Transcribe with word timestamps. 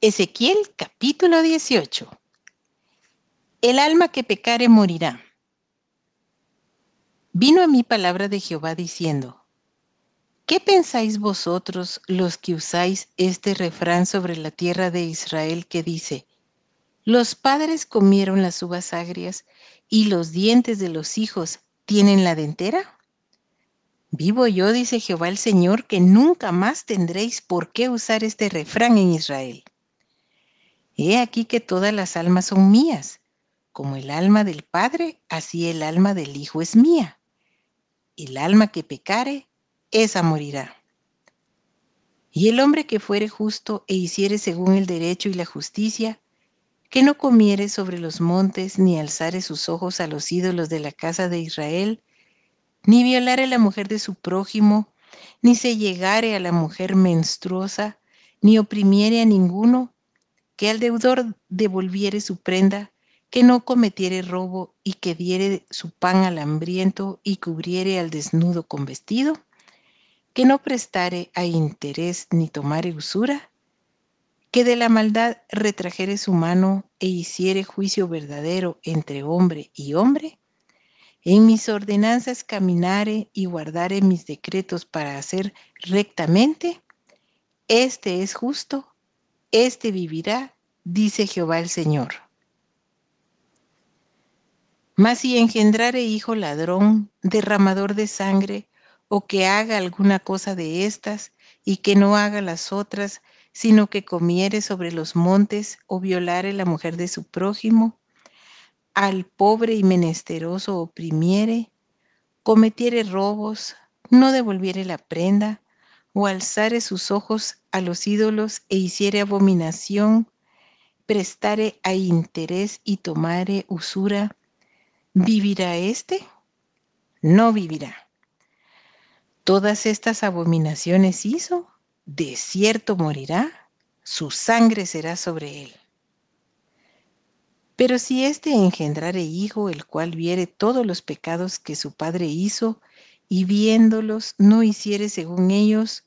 Ezequiel 0.00 0.58
capítulo 0.76 1.42
18. 1.42 2.08
El 3.62 3.80
alma 3.80 4.06
que 4.06 4.22
pecare 4.22 4.68
morirá. 4.68 5.20
Vino 7.32 7.64
a 7.64 7.66
mí 7.66 7.82
palabra 7.82 8.28
de 8.28 8.38
Jehová 8.38 8.76
diciendo, 8.76 9.44
¿qué 10.46 10.60
pensáis 10.60 11.18
vosotros 11.18 12.00
los 12.06 12.38
que 12.38 12.54
usáis 12.54 13.08
este 13.16 13.54
refrán 13.54 14.06
sobre 14.06 14.36
la 14.36 14.52
tierra 14.52 14.92
de 14.92 15.02
Israel 15.02 15.66
que 15.66 15.82
dice, 15.82 16.28
los 17.02 17.34
padres 17.34 17.84
comieron 17.84 18.40
las 18.40 18.62
uvas 18.62 18.92
agrias 18.92 19.46
y 19.88 20.04
los 20.04 20.30
dientes 20.30 20.78
de 20.78 20.90
los 20.90 21.18
hijos 21.18 21.58
tienen 21.86 22.22
la 22.22 22.36
dentera? 22.36 22.96
Vivo 24.10 24.46
yo, 24.46 24.70
dice 24.70 25.00
Jehová 25.00 25.28
el 25.28 25.38
Señor, 25.38 25.86
que 25.86 25.98
nunca 25.98 26.52
más 26.52 26.84
tendréis 26.84 27.40
por 27.40 27.72
qué 27.72 27.88
usar 27.88 28.22
este 28.22 28.48
refrán 28.48 28.96
en 28.96 29.12
Israel. 29.12 29.64
He 31.00 31.16
aquí 31.16 31.44
que 31.44 31.60
todas 31.60 31.94
las 31.94 32.16
almas 32.16 32.46
son 32.46 32.72
mías, 32.72 33.20
como 33.70 33.94
el 33.94 34.10
alma 34.10 34.42
del 34.42 34.64
Padre, 34.64 35.22
así 35.28 35.68
el 35.68 35.84
alma 35.84 36.12
del 36.12 36.36
Hijo 36.36 36.60
es 36.60 36.74
mía. 36.74 37.20
El 38.16 38.36
alma 38.36 38.66
que 38.66 38.82
pecare, 38.82 39.48
esa 39.92 40.24
morirá. 40.24 40.74
Y 42.32 42.48
el 42.48 42.58
hombre 42.58 42.84
que 42.84 42.98
fuere 42.98 43.28
justo 43.28 43.84
e 43.86 43.94
hiciere 43.94 44.38
según 44.38 44.74
el 44.74 44.86
derecho 44.86 45.28
y 45.28 45.34
la 45.34 45.44
justicia, 45.44 46.20
que 46.90 47.04
no 47.04 47.16
comiere 47.16 47.68
sobre 47.68 48.00
los 48.00 48.20
montes, 48.20 48.80
ni 48.80 48.98
alzare 48.98 49.40
sus 49.40 49.68
ojos 49.68 50.00
a 50.00 50.08
los 50.08 50.32
ídolos 50.32 50.68
de 50.68 50.80
la 50.80 50.90
casa 50.90 51.28
de 51.28 51.38
Israel, 51.38 52.02
ni 52.82 53.04
violare 53.04 53.46
la 53.46 53.58
mujer 53.58 53.86
de 53.86 54.00
su 54.00 54.16
prójimo, 54.16 54.92
ni 55.42 55.54
se 55.54 55.76
llegare 55.76 56.34
a 56.34 56.40
la 56.40 56.50
mujer 56.50 56.96
menstruosa, 56.96 58.00
ni 58.40 58.58
oprimiere 58.58 59.20
a 59.20 59.26
ninguno, 59.26 59.94
que 60.58 60.68
al 60.68 60.80
deudor 60.80 61.36
devolviere 61.48 62.20
su 62.20 62.36
prenda, 62.36 62.90
que 63.30 63.44
no 63.44 63.64
cometiere 63.64 64.22
robo 64.22 64.74
y 64.82 64.94
que 64.94 65.14
diere 65.14 65.64
su 65.70 65.92
pan 65.92 66.24
al 66.24 66.36
hambriento 66.36 67.20
y 67.22 67.36
cubriere 67.36 68.00
al 68.00 68.10
desnudo 68.10 68.66
con 68.66 68.84
vestido, 68.84 69.34
que 70.32 70.44
no 70.46 70.60
prestare 70.60 71.30
a 71.34 71.44
interés 71.44 72.26
ni 72.32 72.48
tomare 72.48 72.92
usura, 72.92 73.52
que 74.50 74.64
de 74.64 74.74
la 74.74 74.88
maldad 74.88 75.36
retrajere 75.48 76.18
su 76.18 76.32
mano 76.32 76.90
e 76.98 77.06
hiciere 77.06 77.62
juicio 77.62 78.08
verdadero 78.08 78.80
entre 78.82 79.22
hombre 79.22 79.70
y 79.74 79.94
hombre, 79.94 80.40
en 81.22 81.46
mis 81.46 81.68
ordenanzas 81.68 82.42
caminare 82.42 83.30
y 83.32 83.44
guardare 83.44 84.02
mis 84.02 84.26
decretos 84.26 84.86
para 84.86 85.18
hacer 85.18 85.54
rectamente, 85.82 86.82
este 87.68 88.22
es 88.24 88.34
justo, 88.34 88.96
este 89.52 89.92
vivirá, 89.92 90.54
dice 90.84 91.26
Jehová 91.26 91.58
el 91.58 91.68
Señor. 91.68 92.14
Mas 94.96 95.20
si 95.20 95.38
engendrare 95.38 96.02
hijo 96.02 96.34
ladrón, 96.34 97.10
derramador 97.22 97.94
de 97.94 98.06
sangre, 98.06 98.68
o 99.06 99.26
que 99.26 99.46
haga 99.46 99.78
alguna 99.78 100.18
cosa 100.18 100.54
de 100.54 100.84
estas, 100.86 101.32
y 101.64 101.78
que 101.78 101.94
no 101.94 102.16
haga 102.16 102.42
las 102.42 102.72
otras, 102.72 103.22
sino 103.52 103.88
que 103.88 104.04
comiere 104.04 104.60
sobre 104.60 104.92
los 104.92 105.16
montes, 105.16 105.78
o 105.86 106.00
violare 106.00 106.52
la 106.52 106.64
mujer 106.64 106.96
de 106.96 107.08
su 107.08 107.24
prójimo, 107.24 107.98
al 108.94 109.24
pobre 109.24 109.74
y 109.74 109.84
menesteroso 109.84 110.78
oprimiere, 110.78 111.70
cometiere 112.42 113.04
robos, 113.04 113.76
no 114.10 114.32
devolviere 114.32 114.84
la 114.84 114.98
prenda, 114.98 115.62
o 116.20 116.26
alzare 116.26 116.80
sus 116.80 117.12
ojos 117.12 117.58
a 117.70 117.80
los 117.80 118.08
ídolos 118.08 118.62
e 118.68 118.74
hiciere 118.74 119.20
abominación, 119.20 120.28
prestare 121.06 121.78
a 121.84 121.94
interés 121.94 122.80
y 122.82 122.96
tomare 122.96 123.66
usura, 123.68 124.36
¿vivirá 125.14 125.76
éste? 125.76 126.26
No 127.22 127.52
vivirá. 127.52 128.08
Todas 129.44 129.86
estas 129.86 130.24
abominaciones 130.24 131.24
hizo, 131.24 131.68
de 132.04 132.34
cierto 132.34 132.96
morirá, 132.96 133.70
su 134.02 134.32
sangre 134.32 134.86
será 134.86 135.14
sobre 135.14 135.62
él. 135.62 135.74
Pero 137.76 138.00
si 138.00 138.24
éste 138.24 138.54
engendrare 138.54 139.22
hijo, 139.22 139.68
el 139.68 139.86
cual 139.86 140.16
viere 140.16 140.48
todos 140.48 140.84
los 140.84 141.00
pecados 141.00 141.60
que 141.60 141.76
su 141.76 141.92
padre 141.92 142.26
hizo, 142.26 142.80
y 143.28 143.44
viéndolos 143.44 144.34
no 144.36 144.64
hiciere 144.64 145.10
según 145.10 145.52
ellos, 145.52 146.02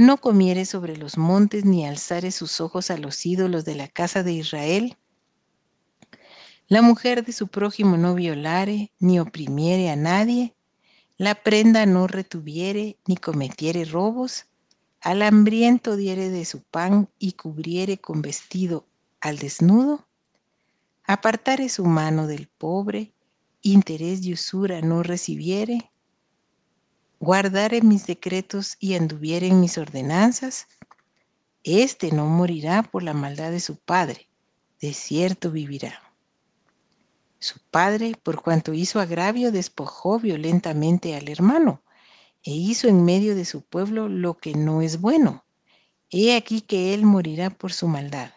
no 0.00 0.16
comiere 0.16 0.64
sobre 0.64 0.96
los 0.96 1.18
montes 1.18 1.66
ni 1.66 1.86
alzare 1.86 2.30
sus 2.30 2.62
ojos 2.62 2.90
a 2.90 2.96
los 2.96 3.26
ídolos 3.26 3.66
de 3.66 3.74
la 3.74 3.86
casa 3.86 4.22
de 4.22 4.32
Israel, 4.32 4.96
la 6.68 6.80
mujer 6.80 7.22
de 7.22 7.32
su 7.32 7.48
prójimo 7.48 7.98
no 7.98 8.14
violare, 8.14 8.92
ni 8.98 9.20
oprimiere 9.20 9.90
a 9.90 9.96
nadie, 9.96 10.54
la 11.18 11.34
prenda 11.34 11.84
no 11.84 12.06
retuviere, 12.06 12.96
ni 13.06 13.18
cometiere 13.18 13.84
robos, 13.84 14.46
al 15.02 15.20
hambriento 15.20 15.96
diere 15.96 16.30
de 16.30 16.46
su 16.46 16.62
pan 16.62 17.10
y 17.18 17.32
cubriere 17.32 17.98
con 17.98 18.22
vestido 18.22 18.86
al 19.20 19.36
desnudo, 19.36 20.08
apartare 21.04 21.68
su 21.68 21.84
mano 21.84 22.26
del 22.26 22.48
pobre, 22.48 23.12
interés 23.60 24.24
y 24.24 24.32
usura 24.32 24.80
no 24.80 25.02
recibiere, 25.02 25.89
guardare 27.20 27.82
mis 27.82 28.06
decretos 28.06 28.76
y 28.80 28.94
anduviere 28.94 29.46
en 29.46 29.60
mis 29.60 29.76
ordenanzas, 29.76 30.66
éste 31.62 32.12
no 32.12 32.24
morirá 32.24 32.82
por 32.82 33.02
la 33.02 33.12
maldad 33.12 33.50
de 33.50 33.60
su 33.60 33.76
padre, 33.76 34.26
de 34.80 34.94
cierto 34.94 35.50
vivirá. 35.50 36.00
Su 37.38 37.60
padre, 37.70 38.14
por 38.22 38.42
cuanto 38.42 38.72
hizo 38.72 39.00
agravio, 39.00 39.52
despojó 39.52 40.18
violentamente 40.18 41.14
al 41.14 41.28
hermano, 41.28 41.82
e 42.42 42.52
hizo 42.52 42.88
en 42.88 43.04
medio 43.04 43.34
de 43.34 43.44
su 43.44 43.60
pueblo 43.62 44.08
lo 44.08 44.38
que 44.38 44.54
no 44.54 44.80
es 44.80 45.00
bueno. 45.00 45.44
He 46.10 46.34
aquí 46.34 46.62
que 46.62 46.94
él 46.94 47.04
morirá 47.04 47.50
por 47.50 47.72
su 47.74 47.86
maldad. 47.86 48.32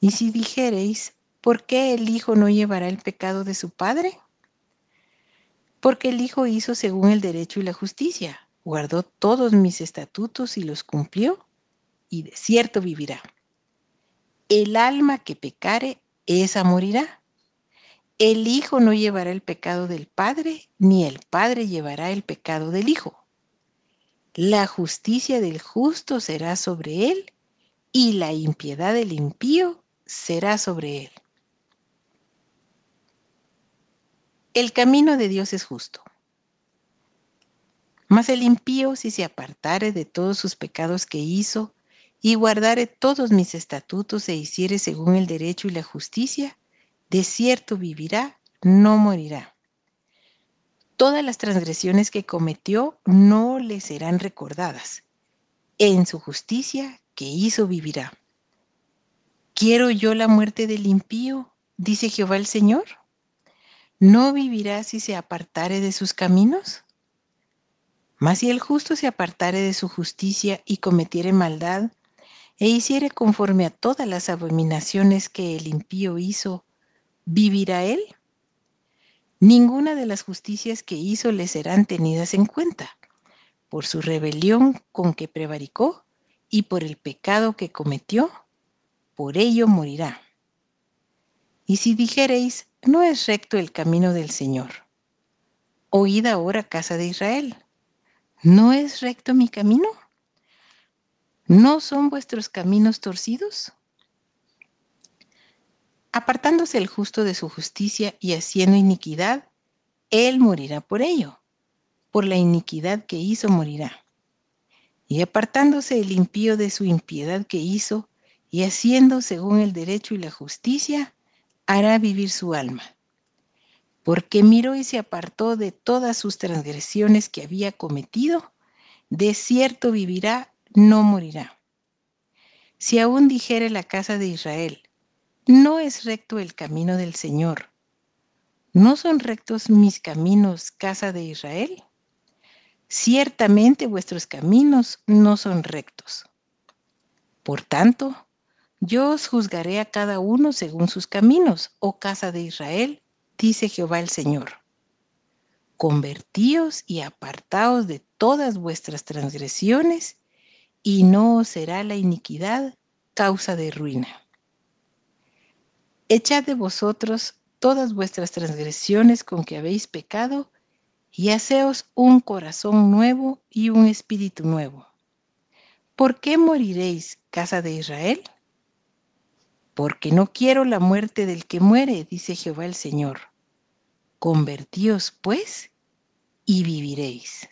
Y 0.00 0.12
si 0.12 0.30
dijereis, 0.30 1.14
¿por 1.40 1.64
qué 1.64 1.94
el 1.94 2.08
Hijo 2.08 2.36
no 2.36 2.48
llevará 2.48 2.88
el 2.88 2.98
pecado 2.98 3.42
de 3.42 3.54
su 3.54 3.70
Padre? 3.70 4.18
Porque 5.80 6.08
el 6.08 6.20
Hijo 6.20 6.46
hizo 6.46 6.74
según 6.74 7.10
el 7.10 7.20
derecho 7.20 7.60
y 7.60 7.62
la 7.62 7.72
justicia, 7.72 8.48
guardó 8.64 9.02
todos 9.02 9.52
mis 9.52 9.80
estatutos 9.80 10.58
y 10.58 10.62
los 10.62 10.84
cumplió, 10.84 11.46
y 12.10 12.22
de 12.22 12.32
cierto 12.34 12.80
vivirá. 12.80 13.22
El 14.48 14.76
alma 14.76 15.18
que 15.18 15.36
pecare, 15.36 16.00
esa 16.26 16.64
morirá. 16.64 17.22
El 18.18 18.46
Hijo 18.46 18.80
no 18.80 18.92
llevará 18.92 19.30
el 19.30 19.42
pecado 19.42 19.86
del 19.86 20.06
Padre, 20.06 20.68
ni 20.78 21.04
el 21.04 21.20
Padre 21.30 21.68
llevará 21.68 22.10
el 22.10 22.22
pecado 22.22 22.70
del 22.70 22.88
Hijo. 22.88 23.24
La 24.34 24.66
justicia 24.66 25.40
del 25.40 25.60
justo 25.60 26.20
será 26.20 26.56
sobre 26.56 27.10
él, 27.10 27.32
y 27.92 28.12
la 28.14 28.32
impiedad 28.32 28.94
del 28.94 29.12
impío 29.12 29.82
será 30.06 30.58
sobre 30.58 31.04
él. 31.04 31.10
El 34.58 34.72
camino 34.72 35.16
de 35.16 35.28
Dios 35.28 35.52
es 35.52 35.62
justo. 35.62 36.02
Mas 38.08 38.28
el 38.28 38.42
impío, 38.42 38.96
si 38.96 39.12
se 39.12 39.22
apartare 39.22 39.92
de 39.92 40.04
todos 40.04 40.36
sus 40.36 40.56
pecados 40.56 41.06
que 41.06 41.18
hizo, 41.18 41.76
y 42.20 42.34
guardare 42.34 42.88
todos 42.88 43.30
mis 43.30 43.54
estatutos 43.54 44.28
e 44.28 44.34
hiciere 44.34 44.80
según 44.80 45.14
el 45.14 45.28
derecho 45.28 45.68
y 45.68 45.70
la 45.70 45.84
justicia, 45.84 46.58
de 47.08 47.22
cierto 47.22 47.76
vivirá, 47.76 48.40
no 48.60 48.98
morirá. 48.98 49.54
Todas 50.96 51.24
las 51.24 51.38
transgresiones 51.38 52.10
que 52.10 52.26
cometió 52.26 52.98
no 53.04 53.60
le 53.60 53.80
serán 53.80 54.18
recordadas. 54.18 55.04
En 55.78 56.04
su 56.04 56.18
justicia 56.18 57.00
que 57.14 57.26
hizo 57.26 57.68
vivirá. 57.68 58.12
¿Quiero 59.54 59.88
yo 59.90 60.16
la 60.16 60.26
muerte 60.26 60.66
del 60.66 60.88
impío? 60.88 61.54
dice 61.76 62.10
Jehová 62.10 62.36
el 62.36 62.46
Señor. 62.46 62.97
¿No 64.00 64.32
vivirá 64.32 64.84
si 64.84 65.00
se 65.00 65.16
apartare 65.16 65.80
de 65.80 65.92
sus 65.92 66.14
caminos? 66.14 66.84
Mas 68.18 68.38
si 68.38 68.50
el 68.50 68.60
justo 68.60 68.96
se 68.96 69.06
apartare 69.06 69.60
de 69.60 69.74
su 69.74 69.88
justicia 69.88 70.62
y 70.64 70.76
cometiere 70.76 71.32
maldad, 71.32 71.90
e 72.58 72.68
hiciere 72.68 73.10
conforme 73.10 73.66
a 73.66 73.70
todas 73.70 74.06
las 74.06 74.28
abominaciones 74.28 75.28
que 75.28 75.56
el 75.56 75.68
impío 75.68 76.18
hizo, 76.18 76.64
¿vivirá 77.24 77.84
él? 77.84 78.00
Ninguna 79.40 79.94
de 79.94 80.06
las 80.06 80.22
justicias 80.22 80.82
que 80.82 80.96
hizo 80.96 81.30
le 81.30 81.46
serán 81.46 81.86
tenidas 81.86 82.34
en 82.34 82.46
cuenta, 82.46 82.98
por 83.68 83.86
su 83.86 84.00
rebelión 84.00 84.82
con 84.90 85.14
que 85.14 85.28
prevaricó 85.28 86.04
y 86.48 86.62
por 86.62 86.82
el 86.82 86.96
pecado 86.96 87.56
que 87.56 87.70
cometió 87.70 88.30
por 89.18 89.36
ello 89.36 89.66
morirá. 89.66 90.22
Y 91.66 91.78
si 91.78 91.94
dijereis, 91.94 92.67
no 92.82 93.02
es 93.02 93.26
recto 93.26 93.58
el 93.58 93.72
camino 93.72 94.12
del 94.12 94.30
Señor, 94.30 94.70
oíd 95.90 96.26
ahora 96.26 96.62
casa 96.62 96.96
de 96.96 97.06
Israel, 97.06 97.56
¿no 98.42 98.72
es 98.72 99.00
recto 99.00 99.34
mi 99.34 99.48
camino? 99.48 99.88
¿No 101.46 101.80
son 101.80 102.10
vuestros 102.10 102.48
caminos 102.48 103.00
torcidos? 103.00 103.72
Apartándose 106.12 106.78
el 106.78 106.86
justo 106.86 107.24
de 107.24 107.34
su 107.34 107.48
justicia 107.48 108.14
y 108.20 108.34
haciendo 108.34 108.76
iniquidad, 108.76 109.48
él 110.10 110.40
morirá 110.40 110.80
por 110.80 111.02
ello. 111.02 111.40
Por 112.10 112.24
la 112.24 112.36
iniquidad 112.36 113.04
que 113.04 113.16
hizo 113.16 113.48
morirá. 113.48 114.04
Y 115.06 115.22
apartándose 115.22 116.00
el 116.00 116.12
impío 116.12 116.56
de 116.56 116.70
su 116.70 116.84
impiedad 116.84 117.46
que 117.46 117.58
hizo, 117.58 118.08
y 118.50 118.62
haciendo 118.64 119.20
según 119.20 119.60
el 119.60 119.72
derecho 119.72 120.14
y 120.14 120.18
la 120.18 120.30
justicia, 120.30 121.14
hará 121.68 121.98
vivir 121.98 122.30
su 122.30 122.54
alma. 122.54 122.82
Porque 124.02 124.42
miró 124.42 124.74
y 124.74 124.84
se 124.84 124.98
apartó 124.98 125.54
de 125.54 125.70
todas 125.70 126.16
sus 126.16 126.38
transgresiones 126.38 127.28
que 127.28 127.42
había 127.42 127.72
cometido, 127.72 128.52
de 129.10 129.34
cierto 129.34 129.92
vivirá, 129.92 130.54
no 130.74 131.02
morirá. 131.02 131.60
Si 132.78 132.98
aún 132.98 133.28
dijere 133.28 133.68
la 133.68 133.82
casa 133.82 134.16
de 134.16 134.28
Israel, 134.28 134.82
no 135.46 135.78
es 135.78 136.04
recto 136.04 136.38
el 136.38 136.54
camino 136.54 136.96
del 136.96 137.14
Señor, 137.14 137.70
¿no 138.72 138.96
son 138.96 139.18
rectos 139.18 139.68
mis 139.68 140.00
caminos, 140.00 140.70
casa 140.70 141.12
de 141.12 141.22
Israel? 141.22 141.84
Ciertamente 142.88 143.86
vuestros 143.86 144.26
caminos 144.26 145.00
no 145.06 145.36
son 145.36 145.64
rectos. 145.64 146.24
Por 147.42 147.60
tanto, 147.60 148.27
yo 148.80 149.10
os 149.10 149.26
juzgaré 149.26 149.80
a 149.80 149.84
cada 149.84 150.20
uno 150.20 150.52
según 150.52 150.88
sus 150.88 151.06
caminos, 151.06 151.72
oh 151.80 151.98
casa 151.98 152.32
de 152.32 152.42
Israel, 152.42 153.02
dice 153.36 153.68
Jehová 153.68 154.00
el 154.00 154.08
Señor. 154.08 154.52
Convertíos 155.76 156.84
y 156.86 157.00
apartaos 157.00 157.86
de 157.86 158.00
todas 158.18 158.58
vuestras 158.58 159.04
transgresiones, 159.04 160.16
y 160.82 161.02
no 161.02 161.36
os 161.36 161.48
será 161.48 161.82
la 161.84 161.96
iniquidad 161.96 162.74
causa 163.14 163.56
de 163.56 163.70
ruina. 163.70 164.08
Echad 166.08 166.44
de 166.44 166.54
vosotros 166.54 167.34
todas 167.58 167.92
vuestras 167.92 168.30
transgresiones 168.30 169.24
con 169.24 169.44
que 169.44 169.56
habéis 169.56 169.86
pecado, 169.86 170.50
y 171.10 171.30
haceos 171.30 171.86
un 171.94 172.20
corazón 172.20 172.90
nuevo 172.90 173.40
y 173.50 173.70
un 173.70 173.86
espíritu 173.86 174.44
nuevo. 174.44 174.86
¿Por 175.96 176.20
qué 176.20 176.38
moriréis, 176.38 177.18
casa 177.30 177.60
de 177.60 177.72
Israel? 177.72 178.22
Porque 179.78 180.10
no 180.10 180.32
quiero 180.32 180.64
la 180.64 180.80
muerte 180.80 181.24
del 181.24 181.46
que 181.46 181.60
muere, 181.60 182.04
dice 182.10 182.34
Jehová 182.34 182.66
el 182.66 182.74
Señor. 182.74 183.20
Convertíos, 184.18 185.16
pues, 185.20 185.70
y 186.44 186.64
viviréis. 186.64 187.48